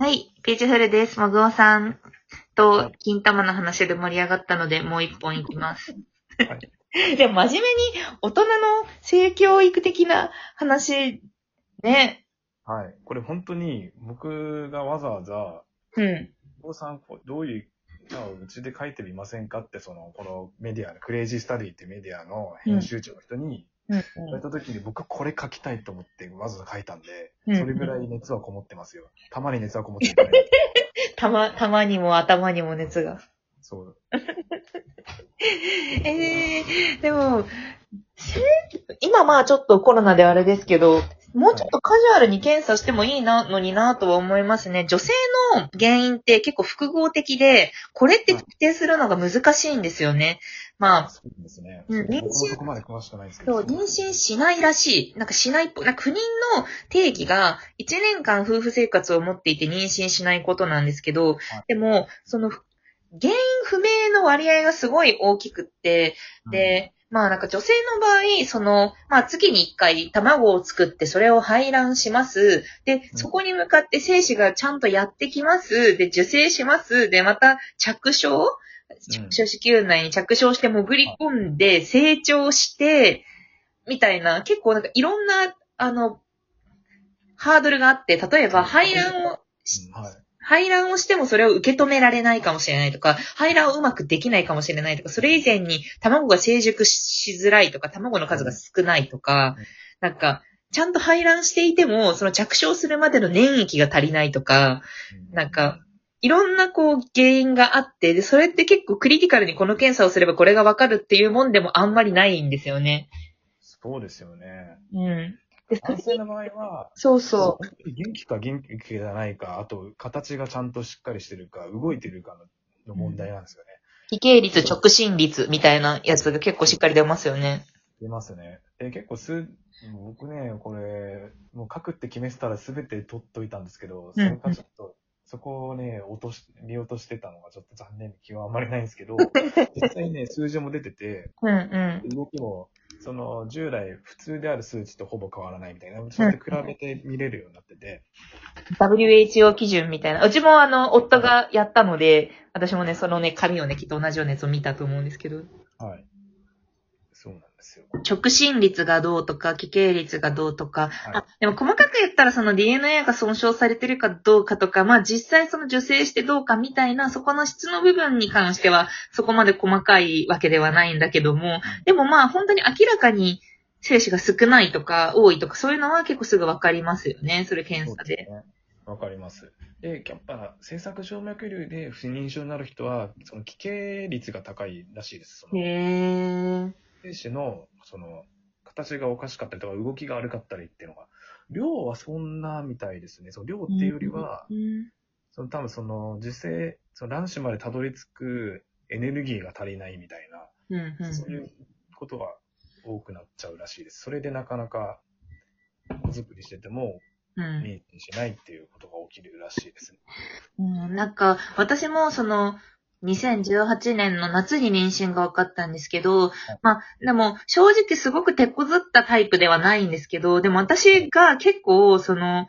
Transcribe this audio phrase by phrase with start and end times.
[0.00, 1.18] はい、ページフルです。
[1.18, 1.98] もぐおさん
[2.54, 5.96] とはい金玉の話で盛り上がったので、もう一本いきます。
[6.38, 7.16] はい。
[7.16, 7.64] でも真面目に
[8.22, 8.46] 大人の
[9.00, 11.20] 性教育的な話、
[11.82, 12.24] ね。
[12.64, 12.94] はい。
[13.04, 15.64] これ本当に僕がわざわざ、
[15.96, 16.30] うん。
[16.62, 17.68] お父さん、こうどういう
[18.40, 24.04] うちで書いてみませんかって、その、このメディアの、クレイジースタディっていうメディアの編集長の人にうん。
[24.16, 29.10] 言われた時に、僕はこれ書きたいと思ってわざわざ書いたんで、うんそれぐらい熱はこもってますよ。
[29.30, 30.30] たまに熱はこもってない。
[31.16, 33.20] たま、たまにも頭にも熱が。
[33.60, 33.96] そう。
[36.04, 37.44] えー、でも、
[38.16, 38.40] せ
[39.00, 41.02] 今まあちょっとコロナであれですけど、
[41.34, 44.86] もうちょっとカジュアルに検査してもいいな、のになとは思いますね。
[44.86, 45.12] 女性
[45.54, 50.40] の原因って結構複合的で、これって特定するのが難しいんですよね。
[50.78, 51.84] まあ、そうですね。
[51.88, 53.52] うん僕もそこまで詳しくないですけど。
[53.52, 55.18] そう、妊娠しないらしい。
[55.18, 55.84] なんかしないっぽい。
[55.84, 56.18] なんか不妊の
[56.88, 66.14] 定義が1年間夫婦生活を持っていて妊娠しないことなんですけど、でも、その、原因不明の割合がすごい大きくって、
[66.46, 68.06] うん、で、まあなんか女性の場
[68.42, 72.64] 合、その、まあ月に1回卵を作ってそれを排卵します。
[72.84, 75.96] で、そこに向かって精子がちゃんとやってきます。
[75.96, 77.08] で、受精します。
[77.08, 78.58] で、また着床？
[79.10, 83.24] 着床子宮内に着床して潜り込んで成長して、
[83.86, 86.20] みたいな、結構なんかいろんな、あの、
[87.36, 90.27] ハードルがあって、例えば排卵を、うんはい。
[90.48, 104.80] 排卵をしてもそれを受け止められないかもしれないとか、排卵をうまくできないかもしれないとか、それ以前に卵が成熟しづらいとか、卵の数が少ないとかうん、なんか、ちゃんと排卵していても、その着床するまでの粘液が足りないとか、
[105.32, 105.80] なんか、
[106.22, 113.10] いろんなこう原因があって、で、それって結構クリティカルにこの検査をすればこれがわかるっていうもんでもあんまりないんですよね。
[113.60, 114.78] そうですよね。
[114.94, 115.38] うん。
[115.68, 122.36] で、そ男性の場合は、そうそ本当に元気か元気じゃないか、あと形がちゃんとしっかりしてるか、動いてるか
[122.86, 123.70] の問題なんですよね。
[123.72, 123.78] う。
[124.10, 127.66] 非形率、直進率みたいなやつが結構しっかり出ますよね。
[128.00, 128.60] 出ますね。
[128.78, 129.48] で、結構す、
[129.92, 134.94] 僕ね、これ、もう書くって決めてたら全て取っといたんですけど、それかちょっと、
[135.24, 139.16] そこをね、落とし、見落としてたのがちょっと残念で気はあんまりないんですけど、
[139.76, 142.08] 実際ね、数字も出てて、うんうん。
[142.08, 142.70] 動きも、
[143.00, 148.02] その、従来普通である数値とほぼ変わらないみたいな、そうやって比べて見れるようになってて、
[148.78, 150.24] WHO 基準みたいな。
[150.24, 155.42] うちもあの、夫がやったので、私もね、そのね、紙をね、きっと同じようなやつを見たと思うんですけど、
[155.78, 156.04] はい。
[157.20, 157.84] そうなんですよ。
[158.08, 173.40] 直進率がどうとか、奇形率がどうとか、はいあ、でも細かく言ったらその DNA が損傷されてるかどうかとか、まあ実際その受精してどうかみたいな、そこの質の部分に関しては、そこまで細かいわけではないんだけども、でもまあ本当に明らかに
[173.80, 178.26] 精子が少ないとか多いとか、そういうのは結構すぐわかりますよね、それ検査で。
[178.28, 178.52] そうすね。
[178.86, 179.52] わかります。
[179.80, 185.46] で、やっぱ、制作静脈瘤で不妊症になる人は、その奇形率が高いらしいです。
[185.52, 186.72] へー。
[187.02, 188.24] 精子の、その、
[188.64, 191.06] 形がおかしかったりとか、動きが悪かったりっていうのが、
[191.50, 193.32] 量はそんなみたいですね。
[193.32, 194.90] その量っていうよりは、うん
[195.30, 201.50] その多分その、受精、その卵子までたどり着くエネルギーが足りないみたいな、うんうんそういう
[201.94, 202.34] ことが
[202.84, 204.00] 多くなっちゃうらしいです。
[204.00, 205.00] それでなかなか、
[206.02, 206.98] 子作りしてても、
[207.36, 209.98] うん妊娠しないっていうことが起きるらしいですね。
[210.58, 212.58] うん、なんか、私もその、
[213.04, 216.32] 2018年の夏に妊娠が分かったんですけど、
[216.62, 222.48] まあ、でも、正直すごく手こずったタイプではないんですけど、でも私が結構、その、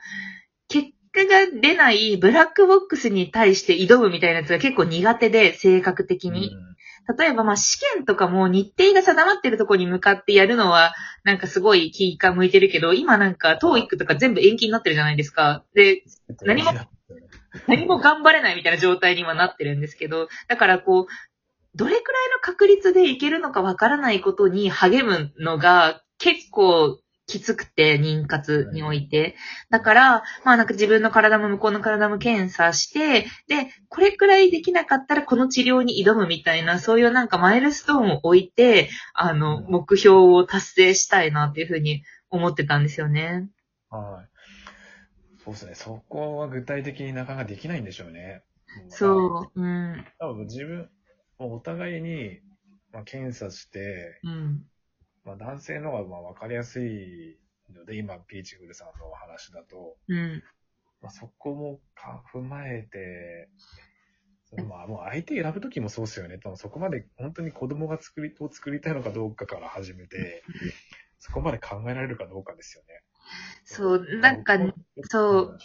[0.68, 6.52] 結果が出ないブラックボックスに対して挑むみたいなやつが結構苦手で、性格的に。
[7.18, 10.94] 例えば、まあ、試験とかも日程が定まってるところに向かってやるのは、
[11.24, 15.64] なんかすごい気が向いてるけど、今なんか、トーイックとか全部延期になってるじゃないですか。
[15.76, 16.02] で、うん
[16.44, 16.72] 何も
[17.68, 21.08] 何も頑張れないみたいな状態にはなってるんですけど、だからこう、
[21.76, 27.00] どれくらいの確率でいけるのかわからないことに励むのが結構
[27.30, 29.36] きつくて、妊活において。
[29.70, 43.48] だから、まあなんか自分の体も向こうの体も検査して、で、これくらいできなかったらこの治療に挑むみたいな、そういうなんかマイルストーンを置いて、あの、目標を達成したいなっていうふうに思ってたんですよね。
[43.90, 44.39] はい。
[45.54, 45.94] そうですね。
[45.96, 48.44] そこは具体的になかなかできないんでしょうね。
[48.90, 50.06] そう、うん、う。
[50.20, 50.90] 多分自分、
[51.40, 52.40] お互いに、
[52.92, 54.66] まあ、検査して、うん、
[55.24, 57.38] まあ、男性の方がまあ分かりやすい
[57.74, 60.44] ので、今、ピーチフルさんのお話だと、うん、
[61.02, 63.50] まあ、そこもか踏まえて、
[64.68, 66.40] まあ、もう相手選ぶときもそうですよね。
[66.40, 70.44] 多分そこまで本当に子供が作り、を作りたいのかどうかから始めて、
[71.20, 72.99] そこまで考えられるかどうかですよね。
[73.66, 74.58] そう、なんか、
[75.04, 75.60] そう。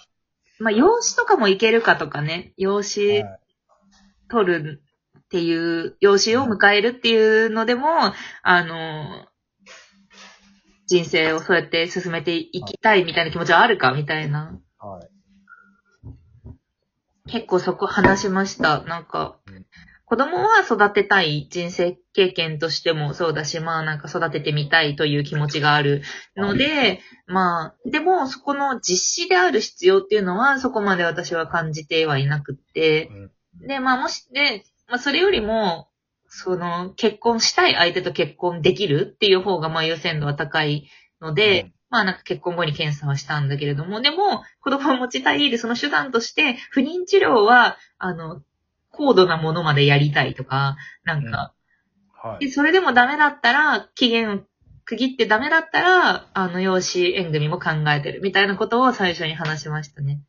[0.61, 3.39] まあ、養子とかもいけるかとかね、養子はい
[4.29, 4.83] 取る
[5.19, 7.89] っていう、養子を迎えるっていうのでも、
[8.43, 9.27] あの、
[10.87, 14.61] 人生をそうやって進めていきたいみたいな気持ちはあるかみたいな。
[14.79, 15.09] はい。
[17.31, 18.83] 結構そこ話しました。
[18.83, 19.67] なんかうん、
[20.07, 26.03] 子供は育てたい人生経験としてもそうだし、まあなんか育ててみたいという気持ちがある
[26.37, 33.11] ので、まあ、でもそこの実施である必要っていうのはそこまで私は感じてはいなくって、
[33.67, 35.89] で、まあもし、で、まあそれよりも、
[36.29, 40.89] その結婚したい相手と結婚できるっていう方がまあ優先度は高い
[41.21, 41.73] ので、うん。
[41.91, 48.43] まあなんか結婚後に検査はしたんだけれども、でも子供を持ちたいでその手段として不妊治療は、あの、
[48.97, 51.55] 高度なものまでやりたいとか、なんか、
[52.13, 52.47] はい。
[52.47, 54.47] でそれでもダメだったら、期限
[54.85, 60.23] 区切ってダメだったら、あの、養子縁組も考えてるみたいなことを最初に話しましたね。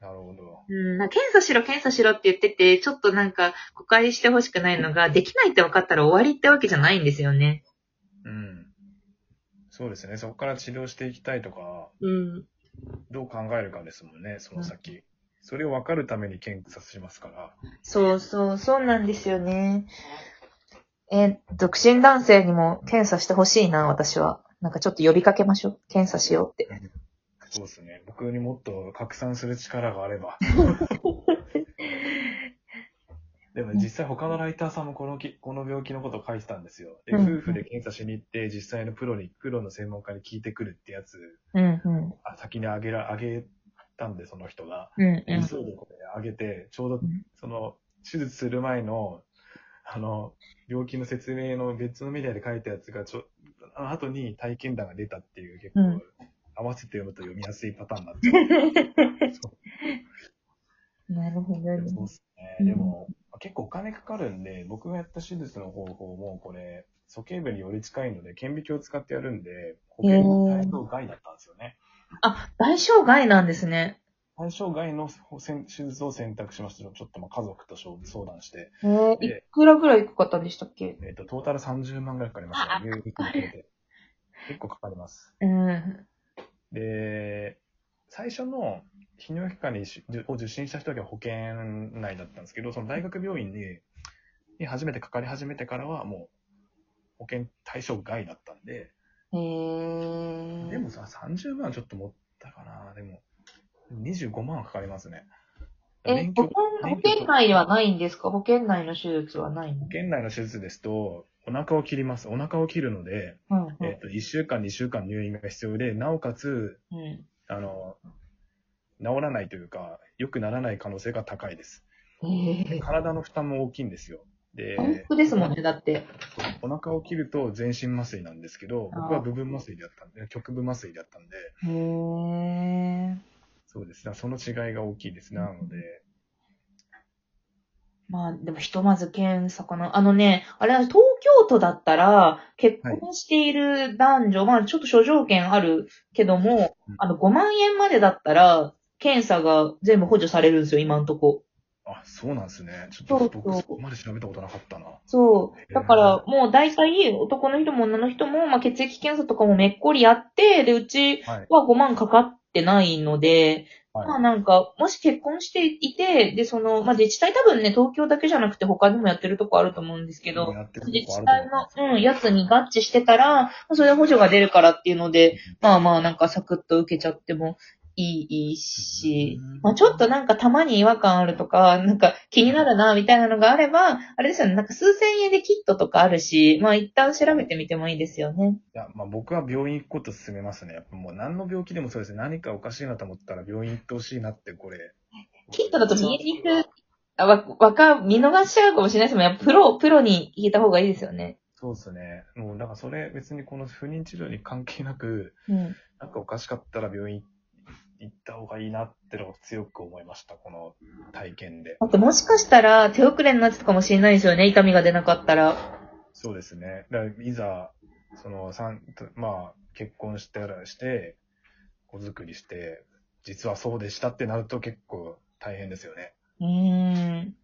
[0.00, 0.42] なるほど。
[0.68, 7.62] うん、検査しろ、検査しろって言ってて、ちょっとなんか誤解してほしくないのが、できないって分かったら終わりってわけじゃないんですよね。
[8.24, 8.66] うん。
[9.70, 10.16] そうですね。
[10.16, 12.44] そこから治療していきたいとか、うん。
[13.10, 15.04] どう考えるかですもんね、その先。
[15.42, 17.52] それを分かるために検査しますから。
[17.82, 19.86] そうそう、そうなんですよね。
[21.10, 24.40] え、独身男性にも検査してほしいな、私は。
[24.60, 25.80] なんかちょっと呼びかけましょう。
[25.88, 26.68] 検査しようって。
[27.50, 28.02] そうですね。
[28.06, 30.38] 僕にもっと拡散する力があれば。
[33.54, 37.02] でも実際他のライターさんもこのきこの病気のことを書いてたんですよ。
[37.04, 41.18] で、うん夫婦で検査しに行って、実際のプロに、プロの専門家に聞いてくるってやつ、
[41.52, 42.14] うん、うん。
[42.24, 43.44] あ先にあげら、あげ
[43.96, 44.90] たんで、その人が。
[44.96, 45.66] うん、う急いん。
[45.66, 47.00] でこれあげて、ちょうどん、
[47.36, 47.76] その、
[48.10, 49.22] 手術する前の、
[49.84, 50.34] あの、
[50.68, 53.24] 病気の説明の別のメディアで書いたやつが、ちょ、
[53.74, 56.02] あの後に体験談が出たっていう、結構、うん
[56.54, 59.34] 合わせて読むと読みやすいパターンになっちゃう。
[59.34, 59.48] そ
[61.08, 61.88] うなるほどね。
[61.88, 62.22] そうっす
[62.60, 62.66] ね。
[62.66, 63.08] でも、
[63.40, 71.76] 結構お金かかるんで、僕がやった手術の方法も、これ、鼠径部により近いので、顕微鏡を使ってやるんで、保険の対象外だったんですよね。
[72.22, 74.00] あ、大障害なんですね。
[74.36, 75.08] 対象外の
[75.44, 80.96] 手術を選択しましたちょっとまあ家族と相談して、えー、でいくらぐらいかかったんでしたっけ？
[81.02, 82.80] えっ、と、トータル30万ぐらいかかりました。
[82.80, 83.02] 入院
[84.48, 85.34] 結構かかります。
[85.40, 86.06] うん。
[86.72, 87.58] で、
[88.08, 88.82] 最初の
[89.20, 91.54] 泌尿器科にしを受診した人が保険
[92.00, 93.78] 内だったんですけど、その大学病院に
[94.58, 96.28] に初めてかかり始めてからはも
[97.20, 98.90] う保険対象外だったんで、
[99.32, 100.70] へー。
[100.70, 102.94] でもさ、30万はちょっと持ったかな。
[102.94, 103.20] でも、
[104.02, 105.24] 25万はかかりますね。
[106.04, 106.50] え、保険、
[106.82, 108.30] 保険内はないんですか？
[108.30, 109.80] 保険内の手術はないの？
[109.80, 112.28] 保険内の手術ですと、お腹を切ります。
[112.28, 117.24] お腹を切るので、うん、うんえっ、と、1週間、2週間入院が必要で、なおかつ、うん。
[117.48, 117.96] あの、
[119.00, 121.84] 治らないというか、良くならない可能性が高いです。
[122.22, 122.80] へえ。
[122.80, 124.24] 体の負担も大きいんですよ。
[124.54, 126.04] で、本当ですもんね、だって。
[126.62, 131.36] お腹を切ると全身麻酔なんですけど、僕は部分麻酔でやったんで、局部麻酔でやったんで、
[131.66, 131.70] へ
[133.10, 133.32] え。
[133.66, 134.14] そうですね。
[134.14, 135.40] その違いが大きいですね。
[135.40, 136.02] なので、
[138.08, 139.96] まあ、でもひとまず検査かな。
[139.96, 151.42] あのね、あれは東京都だったら、結婚している男女、まあちょっと諸条件あるけどもうん、あの5万円までだったら、検査が全部補助されるんですよ、今んとこ。
[151.84, 152.88] あ、そうなんですね。
[152.92, 154.86] ちょっと僕そこまで調べたことなかったな。
[155.06, 155.74] そう。
[155.74, 161.46] だから、もう大体、男の人も女の人も、まあ血液検査とかもめっこりやって、で、うちはい。
[161.48, 164.22] は5万かかってないので、まあはい。
[164.22, 170.54] なんか、もし結婚していて、で、その、まあ自治体多分ね、東京だけじゃなくて他にもやってるとこあると思うんですけど、
[170.86, 177.58] 自治体の、うん、やつに合致してたら、まあそれで補助が出るからっていうので、まあまあなんかサクッと受けちゃっても
[177.96, 188.58] いいしうん、まあちょっとなんかたまに違和感あるとか、なんか気になるな、みたいなのがあれば、あれですよね、なんか数千円でキットとかあるし、まあ一旦調べてみてもいいですよね。
[188.74, 190.74] いや、まあ僕は病院行くこと勧めますね。
[190.74, 192.18] やっぱもう何の病気でもそうですね。
[192.18, 194.92] 何かおかしいなと思ったら病院行ってほしいなって、これ。
[195.50, 196.64] キットだと見えにくい、
[197.16, 201.38] あわ、わか、見逃しちゃうかもしれないですけど、やっぱプロ、プロに聞いた方がいいですよね。
[201.56, 202.24] そうですね。
[202.34, 205.76] もう、だからそれ別にこの不妊治療に関係なく、うん。
[206.00, 207.26] なんかおかしかったら病院行
[208.08, 210.34] った方がいいなってのを強く思いました。
[210.34, 210.74] この
[211.12, 211.76] 体験で。
[211.80, 215.56] だってもしかしたら手遅れになってたかもしれないですよね、痛みが出なかったら。
[216.12, 216.86] そうですね。
[216.90, 217.70] だいざ、
[218.22, 218.82] その、さん、
[219.14, 221.16] まあ、結婚してらして、
[221.86, 222.84] 子作りして、
[223.22, 226.14] 実はそうでしたってなると結構大変ですよね。
[226.40, 227.36] うーん。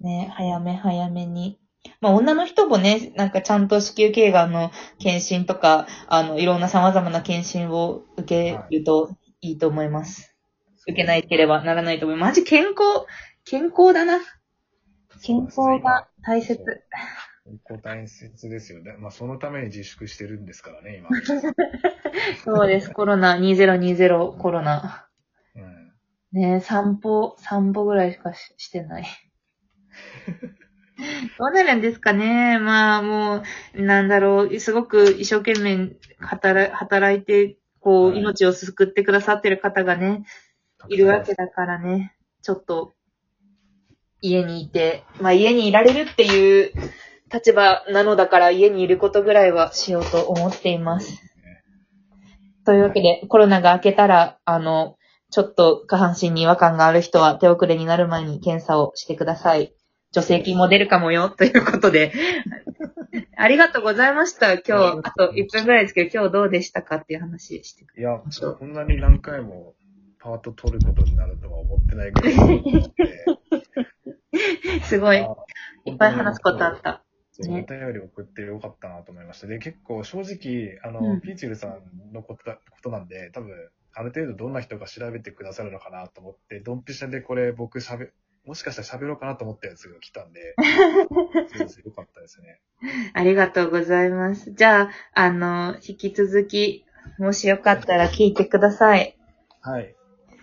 [0.00, 1.58] ね、早め早めに。
[2.00, 10.34] まあ女の人もね、なんかちゃんと子宮頸がんの検診とか、あの、いろんな様々な検診を受けるといいと思います。
[10.86, 12.18] 受けなければならないと思う。
[12.18, 13.06] マジ健康、
[13.44, 14.20] 健康だな。
[15.22, 16.62] 健康が大切。
[17.44, 18.96] 健康大切ですよね。
[18.98, 21.08] まあ、そのために自粛してるんですからね、今。
[22.44, 22.90] そうです。
[22.90, 25.08] コロナ、2020コロナ。
[25.54, 25.92] うん。
[26.32, 29.06] ねえ、散歩、散歩ぐらいしかししてない。
[31.38, 32.58] どうなるんですかね。
[32.58, 33.42] まあも
[33.74, 38.20] う、なんだろう、すごく一生懸命働働いて、こう、はい。
[38.20, 40.24] 命を救ってくださってる方がね、
[40.88, 42.92] いるわけだからね、ちょっと、
[44.20, 46.72] 家にいて、まあ家にいられるっていう
[47.32, 51.20] 立場なのだから家にいることぐらいはしようと思っています。
[52.64, 54.96] というわけで、コロナが明けたら、あの、
[55.30, 59.74] ちょっと下半身に違和感がある人は手遅れになる前に検査をしてください。
[60.14, 62.12] 助成金も出るかもよ、ということで。
[63.36, 64.52] ありがとうございました。
[64.52, 69.74] 今日、あと1分ぐらいですけど、今日どうでしたかっていう話してくいや、こんなに何回も
[70.20, 72.92] パート取ることになるとは思ってないぐらい。
[74.86, 75.18] すごい。
[75.18, 75.34] あ
[75.84, 77.02] いっぱい話すことあった。
[77.40, 79.48] お便り送ってよかったなと思いました。
[79.48, 83.52] で、結構正直、あの、うんピーチルさんのことだことなんで、多分、
[83.92, 88.10] ある程度どんな人が調べてくださるのかなと思って、ドンピシャでこれ僕喋、
[88.46, 90.54] もしかしたら喋ろうかなと思ったやつが来たんで、
[91.52, 92.60] そうですよかったですね。
[93.14, 94.52] ありがとうございます。
[94.52, 96.84] じゃあ、あの、引き続き、
[97.18, 99.16] もしよかったら聞いてください。
[99.60, 99.94] はい。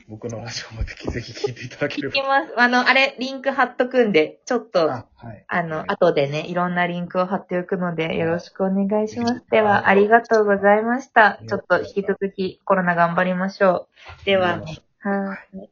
[0.08, 2.14] 僕のラジオもぜひぜひ聞いていただければ。
[2.14, 2.54] 聞きます。
[2.58, 5.46] あの、あれ、リンク貼っとくんで、ちょっと、あ、はい。
[5.48, 9.38] あの、はい後でね、いろんなリンクを貼っておくので、よろしくお願いしますは。
[9.40, 13.88] いでは、ありがとうございましたちょっと引き続きコロナ頑張りましょ
[14.22, 14.26] う。
[14.26, 14.62] では、
[15.00, 15.71] はーい。